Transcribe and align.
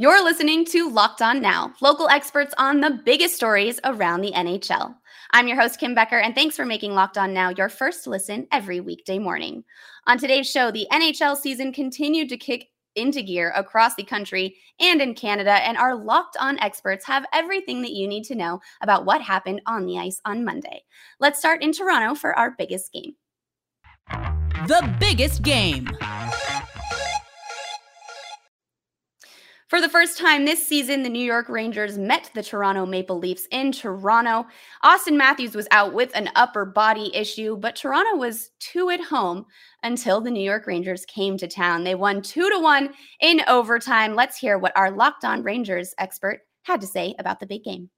You're 0.00 0.22
listening 0.22 0.64
to 0.66 0.88
Locked 0.88 1.22
On 1.22 1.42
Now, 1.42 1.74
local 1.80 2.08
experts 2.08 2.54
on 2.56 2.80
the 2.80 3.00
biggest 3.04 3.34
stories 3.34 3.80
around 3.82 4.20
the 4.20 4.30
NHL. 4.30 4.94
I'm 5.32 5.48
your 5.48 5.60
host, 5.60 5.80
Kim 5.80 5.92
Becker, 5.92 6.20
and 6.20 6.36
thanks 6.36 6.54
for 6.54 6.64
making 6.64 6.94
Locked 6.94 7.18
On 7.18 7.34
Now 7.34 7.48
your 7.48 7.68
first 7.68 8.06
listen 8.06 8.46
every 8.52 8.78
weekday 8.78 9.18
morning. 9.18 9.64
On 10.06 10.16
today's 10.16 10.48
show, 10.48 10.70
the 10.70 10.86
NHL 10.92 11.36
season 11.36 11.72
continued 11.72 12.28
to 12.28 12.36
kick 12.36 12.68
into 12.94 13.22
gear 13.22 13.52
across 13.56 13.96
the 13.96 14.04
country 14.04 14.54
and 14.78 15.02
in 15.02 15.14
Canada, 15.14 15.54
and 15.54 15.76
our 15.76 15.96
Locked 15.96 16.36
On 16.38 16.60
experts 16.60 17.04
have 17.04 17.26
everything 17.32 17.82
that 17.82 17.90
you 17.90 18.06
need 18.06 18.22
to 18.26 18.36
know 18.36 18.60
about 18.80 19.04
what 19.04 19.20
happened 19.20 19.62
on 19.66 19.84
the 19.84 19.98
ice 19.98 20.20
on 20.24 20.44
Monday. 20.44 20.84
Let's 21.18 21.40
start 21.40 21.60
in 21.60 21.72
Toronto 21.72 22.14
for 22.14 22.38
our 22.38 22.52
biggest 22.56 22.92
game. 22.92 23.16
The 24.68 24.96
biggest 25.00 25.42
game. 25.42 25.88
For 29.68 29.82
the 29.82 29.88
first 29.90 30.16
time 30.16 30.46
this 30.46 30.66
season, 30.66 31.02
the 31.02 31.10
New 31.10 31.22
York 31.22 31.50
Rangers 31.50 31.98
met 31.98 32.30
the 32.32 32.42
Toronto 32.42 32.86
Maple 32.86 33.18
Leafs 33.18 33.46
in 33.50 33.70
Toronto. 33.70 34.46
Auston 34.82 35.18
Matthews 35.18 35.54
was 35.54 35.68
out 35.70 35.92
with 35.92 36.10
an 36.14 36.30
upper 36.36 36.64
body 36.64 37.14
issue, 37.14 37.54
but 37.54 37.76
Toronto 37.76 38.16
was 38.16 38.50
two 38.60 38.88
at 38.88 38.98
home 38.98 39.44
until 39.82 40.22
the 40.22 40.30
New 40.30 40.42
York 40.42 40.66
Rangers 40.66 41.04
came 41.04 41.36
to 41.36 41.46
town. 41.46 41.84
They 41.84 41.94
won 41.94 42.22
two 42.22 42.48
to 42.48 42.58
one 42.58 42.94
in 43.20 43.42
overtime. 43.46 44.14
Let's 44.14 44.38
hear 44.38 44.56
what 44.56 44.74
our 44.74 44.90
Locked 44.90 45.26
On 45.26 45.42
Rangers 45.42 45.94
expert 45.98 46.40
had 46.62 46.80
to 46.80 46.86
say 46.86 47.14
about 47.18 47.38
the 47.38 47.46
big 47.46 47.62
game. 47.62 47.90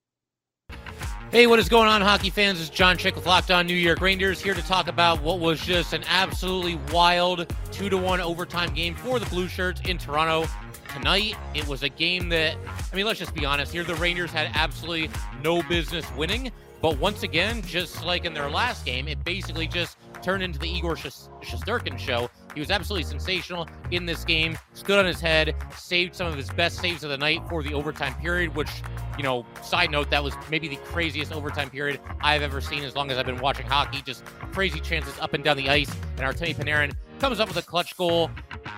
Hey, 1.31 1.47
what 1.47 1.61
is 1.61 1.69
going 1.69 1.87
on, 1.87 2.01
hockey 2.01 2.31
fans? 2.31 2.61
It's 2.61 2.69
John 2.69 2.97
Chick 2.97 3.15
with 3.15 3.27
Locked 3.27 3.53
On 3.53 3.65
New 3.65 3.75
York 3.75 4.01
Rangers 4.01 4.41
here 4.41 4.55
to 4.55 4.63
talk 4.63 4.89
about 4.89 5.23
what 5.23 5.39
was 5.39 5.61
just 5.61 5.93
an 5.93 6.03
absolutely 6.09 6.81
wild 6.93 7.55
two 7.71 7.89
to 7.89 7.97
one 7.97 8.21
overtime 8.21 8.75
game 8.75 8.97
for 8.97 9.21
the 9.21 9.27
Blue 9.27 9.47
Shirts 9.47 9.81
in 9.83 9.99
Toronto 9.99 10.49
tonight. 10.95 11.35
It 11.55 11.67
was 11.67 11.83
a 11.83 11.89
game 11.89 12.29
that, 12.31 12.57
I 12.93 12.97
mean, 12.97 13.07
let's 13.07 13.19
just 13.19 13.35
be 13.35 13.45
honest 13.45 13.73
here. 13.73 13.85
The 13.85 13.95
Rangers 13.97 14.31
had 14.31 14.51
absolutely 14.55 15.11
no 15.43 15.63
business 15.63 16.05
winning. 16.17 16.53
But 16.83 16.99
once 16.99 17.25
again, 17.25 17.61
just 17.63 18.05
like 18.07 18.25
in 18.25 18.33
their 18.33 18.49
last 18.49 18.87
game, 18.87 19.07
it 19.07 19.23
basically 19.23 19.67
just 19.67 19.99
turned 20.23 20.43
into 20.43 20.59
the 20.59 20.69
Igor 20.69 20.97
Shesterkin 20.97 21.99
show. 21.99 22.31
He 22.55 22.61
was 22.61 22.71
absolutely 22.71 23.05
sensational 23.05 23.69
in 23.91 24.07
this 24.07 24.25
game, 24.25 24.57
stood 24.73 24.99
on 24.99 25.05
his 25.05 25.21
head, 25.21 25.55
saved 25.77 26.15
some 26.15 26.27
of 26.27 26.37
his 26.37 26.49
best 26.49 26.79
saves 26.79 27.05
of 27.05 27.11
the 27.11 27.19
night 27.19 27.47
for 27.51 27.63
the 27.63 27.75
overtime 27.75 28.15
period, 28.15 28.55
which, 28.57 28.71
you 29.19 29.23
know, 29.23 29.45
side 29.63 29.91
note, 29.91 30.11
that 30.11 30.25
was 30.25 30.35
maybe 30.51 30.69
the 30.69 30.77
craziest 30.77 31.33
overtime 31.33 31.69
period 31.69 32.01
I've 32.23 32.43
ever 32.43 32.63
seen 32.63 32.83
as 32.83 32.97
long 32.97 33.11
as 33.11 33.19
I've 33.19 33.27
been 33.27 33.41
watching 33.41 33.67
hockey. 33.67 34.01
Just 34.01 34.25
crazy 34.53 34.81
chances 34.81 35.19
up 35.19 35.35
and 35.35 35.45
down 35.45 35.59
the 35.59 35.69
ice. 35.69 35.95
And 36.17 36.21
Artemi 36.21 36.55
Panarin 36.55 36.95
comes 37.19 37.41
up 37.41 37.49
with 37.49 37.59
a 37.59 37.63
clutch 37.63 37.95
goal 37.99 38.31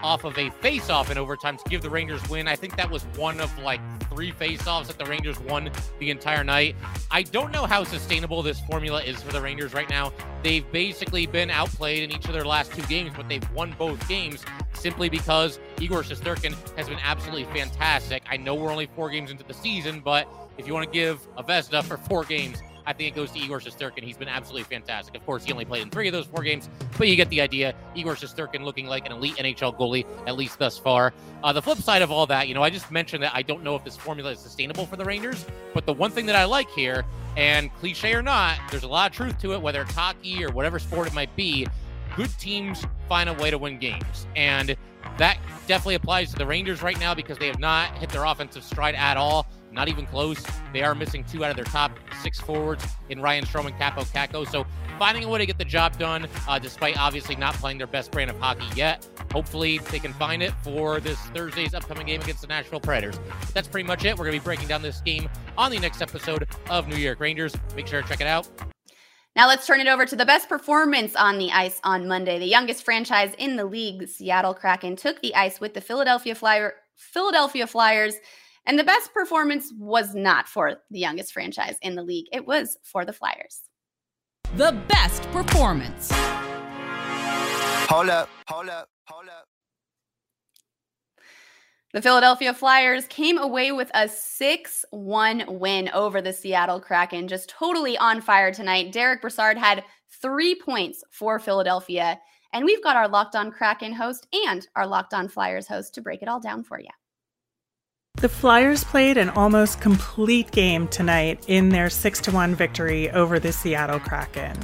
off 0.03 0.25
of 0.25 0.37
a 0.39 0.51
face-off 0.51 1.11
in 1.11 1.19
overtime 1.19 1.57
to 1.57 1.65
give 1.69 1.83
the 1.83 1.91
Rangers 1.91 2.27
win. 2.29 2.49
I 2.49 2.57
think 2.57 2.77
that 2.77 2.91
was 2.91 3.05
one 3.17 3.41
of 3.41 3.57
like 3.59 3.81
three 4.09 4.31
face-offs 4.33 4.89
that 4.89 4.99
the 4.99 5.05
Rangers 5.05 5.39
won 5.41 5.71
the 5.99 6.11
entire 6.11 6.45
night. 6.45 6.77
I 7.11 7.23
don't 7.23 7.53
know 7.53 7.65
how 7.65 7.85
sustainable 7.85 8.43
this 8.43 8.61
formula 8.61 9.03
is 9.03 9.23
for 9.23 9.33
the 9.33 9.41
Rangers 9.41 9.75
right 9.75 9.89
now. 9.89 10.13
They've 10.43 10.71
basically 10.73 11.27
been 11.27 11.51
outplayed 11.51 12.03
in 12.03 12.11
each 12.11 12.27
of 12.27 12.33
their 12.33 12.45
last 12.45 12.73
two 12.73 12.83
games, 12.83 13.13
but 13.17 13.29
they've 13.29 13.49
won 13.53 13.75
both 13.79 14.07
games 14.09 14.45
simply 14.75 15.09
because 15.09 15.61
Igor 15.81 16.03
Shesterkin 16.03 16.55
has 16.77 16.89
been 16.89 16.99
absolutely 17.03 17.45
fantastic. 17.55 18.25
I 18.29 18.37
know 18.37 18.55
we're 18.55 18.73
only 18.73 18.87
four 18.95 19.11
games 19.11 19.31
into 19.31 19.45
the 19.45 19.55
season, 19.55 20.01
but 20.01 20.29
if 20.59 20.67
you 20.67 20.75
want 20.75 20.87
to 20.87 20.93
give 20.93 21.27
a 21.37 21.43
Vezina 21.43 21.83
for 21.85 21.97
four 21.97 22.25
games, 22.25 22.63
I 22.87 22.93
think 22.93 23.13
it 23.13 23.17
goes 23.17 23.31
to 23.33 23.39
Igor 23.39 23.61
Shesterkin. 23.61 24.03
He's 24.03 24.17
been 24.17 24.29
absolutely 24.29 24.65
fantastic. 24.65 25.15
Of 25.15 25.25
course, 25.25 25.45
he 25.45 25.53
only 25.53 25.65
played 25.65 25.83
in 25.83 25.91
three 25.91 26.09
of 26.09 26.13
those 26.13 26.27
four 26.27 26.43
games, 26.43 26.69
but 26.99 27.09
you 27.09 27.17
get 27.17 27.29
the 27.31 27.41
idea. 27.41 27.75
Igor 27.95 28.15
Shesterkin 28.15 28.65
looking 28.65 28.87
like 28.87 29.07
an 29.07 29.13
elite 29.13 29.37
NHL 29.37 29.77
goalie, 29.79 30.07
at 30.27 30.37
least 30.37 30.59
thus 30.59 30.79
far. 30.79 31.13
Uh, 31.43 31.53
the 31.53 31.63
flip 31.63 31.79
side 31.79 32.03
of 32.03 32.11
all 32.11 32.27
that, 32.27 32.49
you 32.49 32.55
know, 32.55 32.63
I 32.63 32.71
just 32.71 32.91
mentioned 32.91 33.23
that 33.23 33.33
I 33.35 33.43
don't 33.43 33.63
know 33.63 33.75
if 33.77 33.85
this 33.85 33.97
formula 33.97 34.33
is 34.33 34.39
sustainable 34.39 34.87
for 34.87 34.97
the 34.97 35.05
Rangers, 35.05 35.45
but 35.75 35.87
the 35.87 35.93
one 35.93 36.11
thing 36.11 36.27
that 36.27 36.37
I 36.37 36.45
like 36.45 36.69
here, 36.71 37.05
and 37.37 37.73
cliche 37.75 38.15
or 38.15 38.23
not, 38.23 38.59
there's 38.71 38.83
a 38.83 38.89
lot 38.89 39.11
of 39.11 39.17
truth 39.17 39.39
to 39.41 39.55
it, 39.55 39.63
whether 39.63 39.83
it's 39.83 39.95
hockey 39.95 40.45
or 40.45 40.51
whatever 40.53 40.79
sport 40.79 41.07
it 41.07 41.15
might 41.15 41.35
be, 41.37 41.67
good 42.17 42.31
teams 42.39 42.85
find 43.09 43.29
a 43.29 43.33
way 43.35 43.51
to 43.51 43.59
win 43.59 43.79
games. 43.79 44.27
And 44.37 44.77
that 45.19 45.39
definitely 45.67 45.95
applies 45.95 46.31
to 46.31 46.37
the 46.37 46.47
Rangers 46.47 46.83
right 46.83 46.99
now 46.99 47.15
because 47.15 47.39
they 47.39 47.47
have 47.47 47.59
not 47.59 47.97
hit 47.99 48.11
their 48.11 48.25
offensive 48.25 48.65
stride 48.65 48.95
at 48.95 49.17
all. 49.17 49.47
Not 49.73 49.89
even 49.89 50.07
close. 50.07 50.45
They 50.73 50.83
are 50.83 50.95
missing 50.95 51.25
two 51.25 51.45
out 51.45 51.51
of 51.51 51.57
their 51.57 51.65
top 51.65 51.99
six 52.23 52.39
forwards 52.39 52.85
in 53.09 53.21
Ryan 53.21 53.45
Strome 53.45 53.67
and 53.67 53.75
Kaapo 53.77 54.05
Kakko. 54.13 54.49
So 54.51 54.67
finding 54.99 55.25
a 55.25 55.29
way 55.29 55.39
to 55.39 55.47
get 55.47 55.59
the 55.59 55.65
job 55.65 55.99
done, 55.99 56.29
uh, 56.47 56.59
despite 56.59 56.99
obviously 56.99 57.37
not 57.37 57.55
playing 57.55 57.79
their 57.79 57.87
best 57.87 58.11
brand 58.11 58.31
of 58.31 58.39
hockey 58.39 58.67
yet. 58.77 59.09
Hopefully 59.33 59.79
they 59.91 59.99
can 59.99 60.13
find 60.13 60.43
it 60.43 60.53
for 60.63 61.01
this 61.01 61.19
Thursday's 61.31 61.75
upcoming 61.75 62.07
game 62.07 62.21
against 62.21 62.43
the 62.43 62.47
Nashville 62.47 62.81
Predators. 62.81 63.19
That's 63.55 63.69
pretty 63.69 63.87
much 63.87 64.05
it. 64.05 64.13
We're 64.13 64.27
going 64.27 64.37
to 64.37 64.41
be 64.41 64.45
breaking 64.45 64.69
down 64.69 64.83
this 64.83 65.01
game 65.01 65.29
on 65.57 65.71
the 65.71 65.79
next 65.79 66.03
episode 66.03 66.47
of 66.69 66.87
New 66.87 66.97
York 66.97 67.19
Rangers. 67.19 67.55
Make 67.75 67.87
sure 67.87 68.03
to 68.03 68.09
check 68.09 68.21
it 68.21 68.27
out. 68.27 68.49
Now 69.35 69.49
let's 69.49 69.67
turn 69.67 69.81
it 69.81 69.89
over 69.89 70.05
to 70.05 70.15
the 70.15 70.27
best 70.27 70.49
performance 70.49 71.17
on 71.17 71.39
the 71.39 71.51
ice 71.51 71.81
on 71.85 72.07
Monday. 72.07 72.39
The 72.39 72.47
youngest 72.47 72.85
franchise 72.85 73.35
in 73.39 73.57
the 73.57 73.65
league, 73.65 74.07
Seattle 74.07 74.53
Kraken, 74.53 74.95
took 74.95 75.23
the 75.23 75.35
ice 75.35 75.59
with 75.59 75.73
the 75.73 75.81
Philadelphia 75.81 76.35
Flyer 76.35 76.75
Philadelphia 76.95 77.67
Flyers 77.67 78.17
and 78.67 78.79
the 78.79 78.85
best 78.85 79.13
performance 79.13 79.73
was 79.79 80.15
not 80.15 80.49
for 80.49 80.77
the 80.91 80.99
youngest 80.99 81.33
franchise 81.33 81.77
in 81.83 81.95
the 81.95 82.03
league, 82.03 82.27
it 82.33 82.47
was 82.47 82.79
for 82.83 83.05
the 83.05 83.13
Flyers. 83.13 83.63
The 84.57 84.73
best 84.89 85.23
performance. 85.31 86.11
Hold 87.89 88.09
up, 88.09 88.29
hold 88.49 88.69
up, 88.69 88.89
hold 89.07 89.29
up. 89.29 89.47
The 91.93 92.01
Philadelphia 92.01 92.55
Flyers 92.55 93.07
came 93.09 93.37
away 93.37 93.71
with 93.71 93.91
a 93.93 94.09
6 94.09 94.85
1 94.91 95.45
win 95.47 95.91
over 95.93 96.23
the 96.23 96.33
Seattle 96.33 96.81
Kraken, 96.81 97.29
just 97.29 97.51
totally 97.51 97.99
on 97.99 98.23
fire 98.23 98.51
tonight. 98.51 98.93
Derick 98.93 99.21
Brassard 99.21 99.59
had 99.59 99.85
three 100.23 100.55
points 100.55 101.05
for 101.11 101.39
Philadelphia. 101.39 102.19
And 102.55 102.65
we've 102.65 102.83
got 102.83 102.97
our 102.97 103.09
Locked 103.09 103.37
On 103.37 103.51
Kraken 103.51 103.93
host 103.93 104.27
and 104.47 104.67
our 104.77 104.87
Locked 104.87 105.13
On 105.13 105.29
Flyers 105.29 105.69
host 105.69 105.95
to 105.95 106.01
break 106.01 106.23
it 106.23 106.29
all 106.29 106.41
down 106.41 106.65
for 106.65 106.79
you. 106.79 106.89
The 108.17 108.29
Flyers 108.29 108.85
played 108.85 109.17
an 109.17 109.31
almost 109.31 109.81
complete 109.81 110.53
game 110.53 110.87
tonight 110.87 111.45
in 111.49 111.71
their 111.71 111.91
6 111.91 112.29
1 112.29 112.55
victory 112.55 113.11
over 113.11 113.41
the 113.41 113.53
Seattle 113.53 113.99
Kraken. 113.99 114.57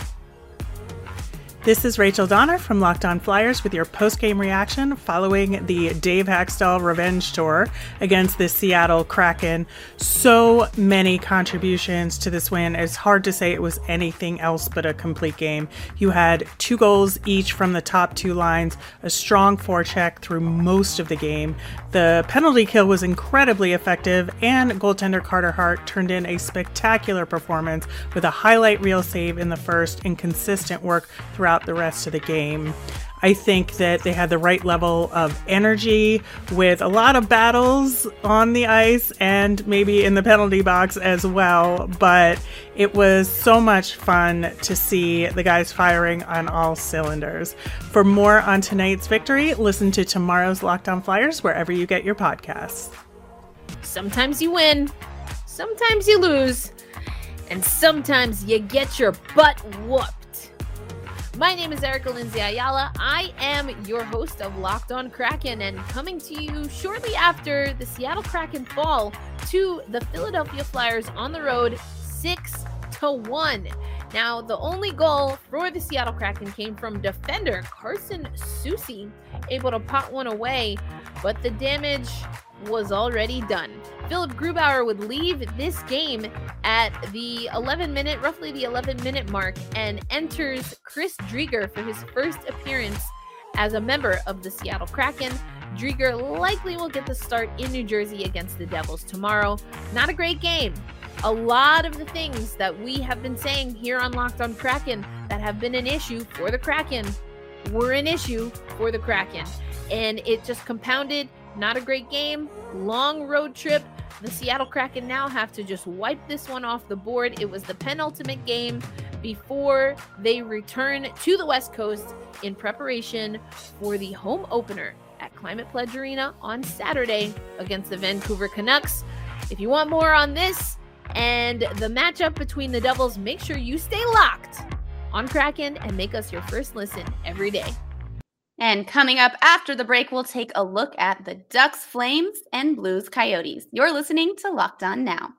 This 1.69 1.85
is 1.85 1.99
Rachel 1.99 2.27
Donner 2.27 2.57
from 2.57 2.81
Locked 2.81 3.05
On 3.05 3.21
Flyers 3.21 3.63
with 3.63 3.75
your 3.75 3.85
post-game 3.85 4.41
reaction 4.41 4.97
following 4.97 5.67
the 5.67 5.93
Dave 5.93 6.25
Hakstol 6.25 6.81
Revenge 6.81 7.31
Tour 7.35 7.69
against 8.01 8.39
the 8.39 8.49
Seattle 8.49 9.05
Kraken. 9.05 9.67
So 9.99 10.71
many 10.79 11.19
contributions 11.19 12.17
to 12.21 12.31
this 12.31 12.51
win. 12.51 12.75
It's 12.75 12.97
hard 12.97 13.23
to 13.25 13.35
say 13.35 13.53
it 13.53 13.61
was 13.61 13.81
anything 13.87 14.41
else 14.41 14.67
but 14.67 14.87
a 14.87 14.95
complete 14.95 15.37
game. 15.37 15.69
You 15.99 16.09
had 16.09 16.49
two 16.57 16.79
goals 16.79 17.19
each 17.27 17.53
from 17.53 17.75
the 17.75 17.83
top 17.83 18.15
two 18.15 18.33
lines, 18.33 18.79
a 19.03 19.11
strong 19.11 19.59
forecheck 19.59 20.21
through 20.21 20.41
most 20.41 20.99
of 20.99 21.09
the 21.09 21.17
game. 21.17 21.55
The 21.91 22.25
penalty 22.29 22.65
kill 22.65 22.87
was 22.87 23.03
incredibly 23.03 23.75
effective, 23.75 24.31
and 24.41 24.73
goaltender 24.81 25.23
Carter 25.23 25.53
Hart 25.53 25.87
turned 25.87 26.11
in 26.11 26.25
a 26.25 26.39
spectacular 26.39 27.27
performance 27.27 27.87
with 28.15 28.25
a 28.25 28.31
highlight 28.31 28.81
reel 28.81 29.03
save 29.03 29.37
in 29.37 29.51
the 29.51 29.57
first 29.57 30.01
and 30.07 30.17
consistent 30.17 30.83
work 30.83 31.11
throughout 31.35 31.58
throughout 31.59 31.67
the 31.67 31.81
rest 31.81 32.07
of 32.07 32.13
the 32.13 32.21
game. 32.21 32.75
I 33.21 33.35
think 33.35 33.73
that 33.79 34.03
they 34.03 34.13
had 34.13 34.31
the 34.31 34.39
right 34.39 34.65
level 34.65 35.11
of 35.13 35.41
energy 35.49 36.23
with 36.53 36.81
a 36.81 36.87
lot 36.87 37.17
of 37.17 37.29
battles 37.29 38.07
on 38.23 38.53
the 38.53 38.67
ice 38.67 39.11
and 39.19 39.67
maybe 39.67 40.05
in 40.05 40.15
the 40.15 40.23
penalty 40.23 40.63
box 40.63 40.97
as 40.97 41.27
well. 41.27 41.89
But 41.99 42.41
it 42.77 42.95
was 42.95 43.29
so 43.29 43.61
much 43.61 43.97
fun 43.97 44.53
to 44.63 44.77
see 44.77 45.27
the 45.27 45.43
guys 45.43 45.73
firing 45.73 46.23
on 46.25 46.49
all 46.49 46.77
cylinders. 46.77 47.55
For 47.91 48.05
more 48.05 48.41
on 48.41 48.61
tonight's 48.61 49.09
victory, 49.09 49.55
listen 49.55 49.91
to 49.93 50.05
tomorrow's 50.05 50.63
Locked 50.63 50.89
On 50.89 51.03
Flyers 51.03 51.43
wherever 51.43 51.73
you 51.73 51.87
get 51.87 52.05
your 52.05 52.15
podcasts. 52.15 52.95
Sometimes 53.83 54.41
you 54.41 54.53
win, 54.53 54.93
sometimes 55.47 56.07
you 56.07 56.21
lose, 56.21 56.73
and 57.51 57.65
sometimes 57.65 58.45
you 58.45 58.61
get 58.61 59.01
your 59.01 59.13
butt 59.35 59.59
whooped. 59.87 60.18
My 61.39 61.55
name 61.55 61.73
is 61.73 61.85
Erica 61.85 62.11
Lindsay 62.11 62.41
Ayala. 62.41 62.91
I 62.99 63.33
am 63.39 63.71
your 63.87 64.03
host 64.03 64.43
of 64.43 64.59
Locked 64.59 64.91
On 64.91 65.09
Kraken 65.09 65.63
and 65.63 65.79
coming 65.91 66.19
to 66.19 66.43
you 66.43 66.69
shortly 66.69 67.15
after 67.15 67.73
the 67.75 67.87
Seattle 67.87 68.25
Kraken 68.25 68.65
fall 68.65 69.13
to 69.47 69.81
the 69.87 70.01
Philadelphia 70.07 70.65
Flyers 70.65 71.09
on 71.11 71.31
the 71.31 71.41
road 71.41 71.79
6 72.03 72.65
to 72.99 73.13
1. 73.13 73.69
Now, 74.13 74.41
the 74.41 74.59
only 74.59 74.91
goal 74.91 75.39
for 75.49 75.71
the 75.71 75.81
Seattle 75.81 76.13
Kraken 76.13 76.51
came 76.51 76.75
from 76.75 77.01
defender 77.01 77.63
Carson 77.71 78.29
Soucy, 78.35 79.09
able 79.49 79.71
to 79.71 79.79
pot 79.79 80.13
one 80.13 80.27
away, 80.27 80.77
but 81.23 81.41
the 81.45 81.51
damage 81.51 82.11
was 82.67 82.93
already 82.93 83.41
done. 83.43 83.71
Philipp 84.09 84.33
Grubauer 84.33 84.85
would 84.85 85.01
leave 85.01 85.45
this 85.57 85.83
game 85.85 86.27
at 86.65 86.91
the 87.13 87.49
11 87.55 87.93
minute, 87.93 88.21
roughly 88.21 88.53
the 88.53 88.65
11 88.65 89.03
minute 89.03 89.31
mark, 89.31 89.57
and 89.77 90.01
enters 90.11 90.75
Chris 90.83 91.17
Driedger 91.29 91.73
for 91.73 91.83
his 91.83 92.03
first 92.15 92.39
appearance 92.49 93.03
As 93.57 93.73
a 93.73 93.81
member 93.81 94.19
of 94.27 94.43
the 94.43 94.51
Seattle 94.51 94.87
Kraken, 94.87 95.33
Driedger 95.75 96.39
likely 96.39 96.77
will 96.77 96.89
get 96.89 97.07
the 97.07 97.15
start 97.15 97.51
in 97.59 97.73
New 97.73 97.83
Jersey 97.83 98.25
against 98.25 98.59
the 98.59 98.67
Devils 98.67 99.03
tomorrow. 99.05 99.59
Not 99.93 100.09
a 100.09 100.13
great 100.13 100.41
game. 100.41 100.75
A 101.25 101.33
lot 101.33 101.85
of 101.85 101.99
the 101.99 102.05
things 102.07 102.55
that 102.55 102.79
we 102.81 103.01
have 103.01 103.23
been 103.23 103.37
saying 103.37 103.75
here 103.75 103.99
on 103.99 104.13
Locked 104.13 104.41
on 104.41 104.55
Kraken 104.55 105.05
that 105.29 105.41
have 105.41 105.59
been 105.59 105.75
an 105.75 105.87
issue 105.87 106.21
for 106.21 106.51
the 106.51 106.59
Kraken 106.59 107.07
were 107.73 107.93
an 107.93 108.07
issue 108.07 108.51
for 108.77 108.93
the 108.93 108.99
Kraken. 108.99 109.45
And 109.91 110.21
it 110.21 110.45
just 110.45 110.65
compounded. 110.65 111.29
Not 111.59 111.77
a 111.77 111.81
great 111.81 112.09
game. 112.09 112.49
Long 112.73 113.25
road 113.25 113.55
trip. 113.55 113.83
The 114.23 114.31
Seattle 114.31 114.67
Kraken 114.67 115.07
now 115.07 115.29
have 115.29 115.53
to 115.53 115.63
just 115.63 115.87
wipe 115.87 116.27
this 116.29 116.49
one 116.49 116.65
off 116.65 116.89
the 116.89 116.97
board. 116.97 117.41
It 117.41 117.51
was 117.51 117.63
the 117.63 117.75
penultimate 117.75 118.45
game 118.47 118.83
before 119.23 119.97
they 120.21 120.43
return 120.43 121.09
to 121.23 121.37
the 121.37 121.45
West 121.45 121.73
Coast 121.73 122.15
in 122.43 122.55
preparation 122.55 123.39
for 123.81 123.99
the 123.99 124.13
home 124.13 124.47
opener 124.51 124.95
at 125.21 125.35
Climate 125.35 125.69
Pledge 125.71 125.95
Arena 125.97 126.35
on 126.41 126.63
Saturday 126.63 127.35
against 127.59 127.91
the 127.91 127.97
Vancouver 127.97 128.49
Canucks. 128.49 129.05
If 129.51 129.59
you 129.59 129.69
want 129.69 129.91
more 129.91 130.13
on 130.13 130.35
this 130.35 130.79
and 131.15 131.63
the 131.63 131.89
matchup 131.89 132.35
between 132.35 132.71
the 132.71 132.81
Devils, 132.81 133.19
make 133.19 133.41
sure 133.41 133.59
you 133.59 133.79
stay 133.79 134.05
locked 134.15 134.61
on 135.13 135.27
Kraken 135.27 135.77
and 135.79 135.97
make 135.97 136.15
us 136.15 136.33
your 136.33 136.43
first 136.43 136.77
listen 136.77 137.05
every 137.25 137.51
day. 137.51 137.73
And 138.61 138.89
coming 138.89 139.21
up 139.21 139.35
after 139.41 139.77
the 139.77 139.85
break, 139.85 140.11
we'll 140.11 140.25
take 140.25 140.51
a 140.57 140.65
look 140.65 140.93
at 140.99 141.25
the 141.25 141.37
Ducks, 141.37 141.85
Flames, 141.85 142.41
and 142.53 142.75
Blues, 142.75 143.09
Coyotes. 143.09 143.67
You're 143.71 143.93
listening 143.93 144.35
to 144.39 144.51
Locked 144.51 144.83
On 144.83 145.05
Now. 145.05 145.35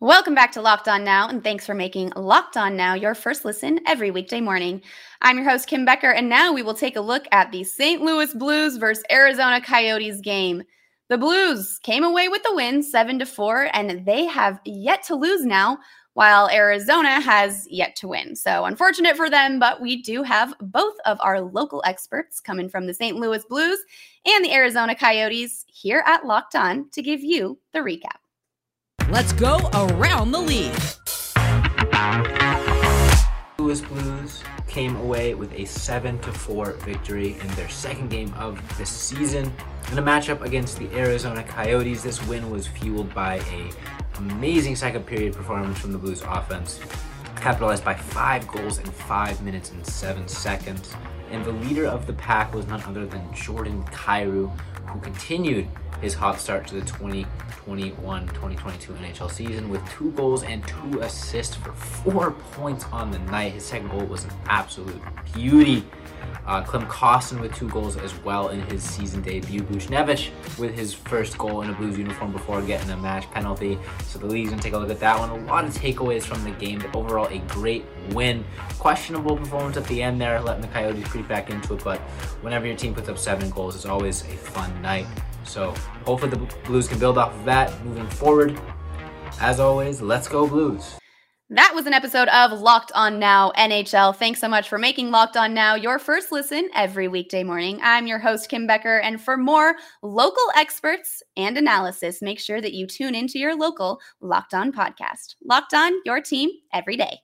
Welcome 0.00 0.34
back 0.34 0.52
to 0.52 0.62
Locked 0.62 0.88
On 0.88 1.04
Now, 1.04 1.28
and 1.28 1.44
thanks 1.44 1.66
for 1.66 1.74
making 1.74 2.14
Locked 2.16 2.56
On 2.56 2.76
Now 2.76 2.94
your 2.94 3.14
first 3.14 3.44
listen 3.44 3.80
every 3.86 4.10
weekday 4.10 4.40
morning. 4.40 4.80
I'm 5.20 5.36
your 5.36 5.50
host, 5.50 5.68
Kim 5.68 5.84
Becker, 5.84 6.12
and 6.12 6.30
now 6.30 6.50
we 6.50 6.62
will 6.62 6.72
take 6.72 6.96
a 6.96 7.00
look 7.00 7.26
at 7.30 7.52
the 7.52 7.62
St. 7.62 8.00
Louis 8.00 8.32
Blues 8.32 8.78
versus 8.78 9.04
Arizona 9.12 9.60
Coyotes 9.60 10.22
game. 10.22 10.62
The 11.10 11.18
Blues 11.18 11.78
came 11.82 12.04
away 12.04 12.28
with 12.28 12.42
the 12.42 12.54
win, 12.54 12.82
7 12.82 13.18
to 13.18 13.26
4, 13.26 13.68
and 13.74 14.06
they 14.06 14.24
have 14.24 14.60
yet 14.64 15.02
to 15.04 15.14
lose 15.14 15.44
now 15.44 15.78
while 16.16 16.48
Arizona 16.48 17.20
has 17.20 17.68
yet 17.70 17.94
to 17.94 18.08
win. 18.08 18.34
So 18.34 18.64
unfortunate 18.64 19.18
for 19.18 19.28
them, 19.28 19.58
but 19.58 19.82
we 19.82 20.00
do 20.00 20.22
have 20.22 20.54
both 20.62 20.94
of 21.04 21.18
our 21.20 21.42
local 21.42 21.82
experts 21.84 22.40
coming 22.40 22.70
from 22.70 22.86
the 22.86 22.94
St. 22.94 23.18
Louis 23.18 23.44
Blues 23.50 23.78
and 24.24 24.42
the 24.42 24.54
Arizona 24.54 24.94
Coyotes 24.94 25.66
here 25.68 26.02
at 26.06 26.24
Locked 26.24 26.54
On 26.54 26.88
to 26.92 27.02
give 27.02 27.20
you 27.22 27.58
the 27.74 27.80
recap. 27.80 28.16
Let's 29.10 29.34
go 29.34 29.58
around 29.74 30.30
the 30.32 30.40
league. 30.40 30.72
Louis 33.66 33.80
Blues 33.80 34.44
came 34.68 34.94
away 34.94 35.34
with 35.34 35.52
a 35.54 35.62
7-4 35.62 36.76
victory 36.82 37.32
in 37.40 37.48
their 37.56 37.68
second 37.68 38.10
game 38.10 38.32
of 38.34 38.62
the 38.78 38.86
season. 38.86 39.52
In 39.90 39.98
a 39.98 40.02
matchup 40.02 40.42
against 40.42 40.78
the 40.78 40.88
Arizona 40.96 41.42
Coyotes, 41.42 42.00
this 42.04 42.24
win 42.28 42.48
was 42.48 42.68
fueled 42.68 43.12
by 43.12 43.40
a 43.50 43.72
amazing 44.18 44.76
second 44.76 45.04
period 45.04 45.34
performance 45.34 45.80
from 45.80 45.90
the 45.90 45.98
Blues 45.98 46.22
offense, 46.22 46.78
capitalized 47.34 47.84
by 47.84 47.94
five 47.94 48.46
goals 48.46 48.78
in 48.78 48.86
five 48.86 49.42
minutes 49.42 49.72
and 49.72 49.84
seven 49.84 50.28
seconds. 50.28 50.94
And 51.30 51.44
the 51.44 51.52
leader 51.52 51.86
of 51.86 52.06
the 52.06 52.12
pack 52.12 52.54
was 52.54 52.66
none 52.66 52.82
other 52.84 53.06
than 53.06 53.32
Jordan 53.34 53.82
Kyrou, 53.84 54.50
who 54.86 55.00
continued 55.00 55.68
his 56.00 56.14
hot 56.14 56.38
start 56.38 56.66
to 56.68 56.74
the 56.74 56.82
2021 56.82 58.28
2022 58.28 58.92
NHL 58.92 59.30
season 59.30 59.68
with 59.68 59.86
two 59.90 60.10
goals 60.12 60.42
and 60.42 60.66
two 60.66 61.00
assists 61.00 61.56
for 61.56 61.72
four 61.72 62.32
points 62.52 62.84
on 62.92 63.10
the 63.10 63.18
night. 63.18 63.52
His 63.52 63.64
second 63.64 63.88
goal 63.88 64.04
was 64.04 64.24
an 64.24 64.30
absolute 64.46 65.00
beauty. 65.34 65.84
Uh, 66.46 66.62
Klim 66.62 66.86
Kostin 66.86 67.40
with 67.40 67.54
two 67.56 67.68
goals 67.70 67.96
as 67.96 68.14
well 68.22 68.50
in 68.50 68.60
his 68.62 68.82
season 68.82 69.20
debut. 69.20 69.62
Buchnevich 69.62 70.30
with 70.58 70.74
his 70.74 70.94
first 70.94 71.36
goal 71.36 71.62
in 71.62 71.70
a 71.70 71.72
Blues 71.72 71.98
uniform 71.98 72.30
before 72.30 72.62
getting 72.62 72.88
a 72.90 72.96
match 72.96 73.28
penalty. 73.32 73.78
So 74.04 74.20
the 74.20 74.26
league's 74.26 74.50
gonna 74.50 74.62
take 74.62 74.72
a 74.74 74.78
look 74.78 74.90
at 74.90 75.00
that 75.00 75.18
one. 75.18 75.30
A 75.30 75.44
lot 75.46 75.64
of 75.64 75.74
takeaways 75.74 76.22
from 76.22 76.44
the 76.44 76.52
game, 76.52 76.78
but 76.78 76.94
overall 76.94 77.26
a 77.26 77.38
great 77.48 77.84
win. 78.10 78.44
Questionable 78.78 79.36
performance 79.36 79.76
at 79.76 79.86
the 79.88 80.00
end 80.00 80.20
there, 80.20 80.40
letting 80.40 80.62
the 80.62 80.68
Coyotes 80.68 81.06
creep 81.08 81.26
back 81.26 81.50
into 81.50 81.74
it. 81.74 81.82
But 81.82 81.98
whenever 82.42 82.66
your 82.66 82.76
team 82.76 82.94
puts 82.94 83.08
up 83.08 83.18
seven 83.18 83.50
goals, 83.50 83.74
it's 83.74 83.86
always 83.86 84.22
a 84.22 84.36
fun 84.36 84.80
night. 84.80 85.06
So 85.42 85.74
hopefully 86.04 86.30
the 86.30 86.38
Blues 86.64 86.86
can 86.86 87.00
build 87.00 87.18
off 87.18 87.34
of 87.34 87.44
that 87.44 87.84
moving 87.84 88.08
forward. 88.08 88.60
As 89.40 89.58
always, 89.58 90.00
let's 90.00 90.28
go 90.28 90.46
Blues. 90.46 90.96
That 91.50 91.72
was 91.76 91.86
an 91.86 91.94
episode 91.94 92.26
of 92.28 92.60
Locked 92.60 92.90
On 92.96 93.20
Now 93.20 93.52
NHL. 93.56 94.16
Thanks 94.16 94.40
so 94.40 94.48
much 94.48 94.68
for 94.68 94.78
making 94.78 95.12
Locked 95.12 95.36
On 95.36 95.54
Now 95.54 95.76
your 95.76 96.00
first 96.00 96.32
listen 96.32 96.68
every 96.74 97.06
weekday 97.06 97.44
morning. 97.44 97.78
I'm 97.84 98.08
your 98.08 98.18
host, 98.18 98.48
Kim 98.48 98.66
Becker, 98.66 98.98
and 98.98 99.20
for 99.20 99.36
more 99.36 99.76
local 100.02 100.42
experts 100.56 101.22
and 101.36 101.56
analysis, 101.56 102.20
make 102.20 102.40
sure 102.40 102.60
that 102.60 102.72
you 102.72 102.88
tune 102.88 103.14
into 103.14 103.38
your 103.38 103.54
local 103.54 104.00
Locked 104.20 104.54
On 104.54 104.72
podcast. 104.72 105.36
Locked 105.44 105.72
On, 105.72 105.92
your 106.04 106.20
team 106.20 106.50
every 106.72 106.96
day. 106.96 107.20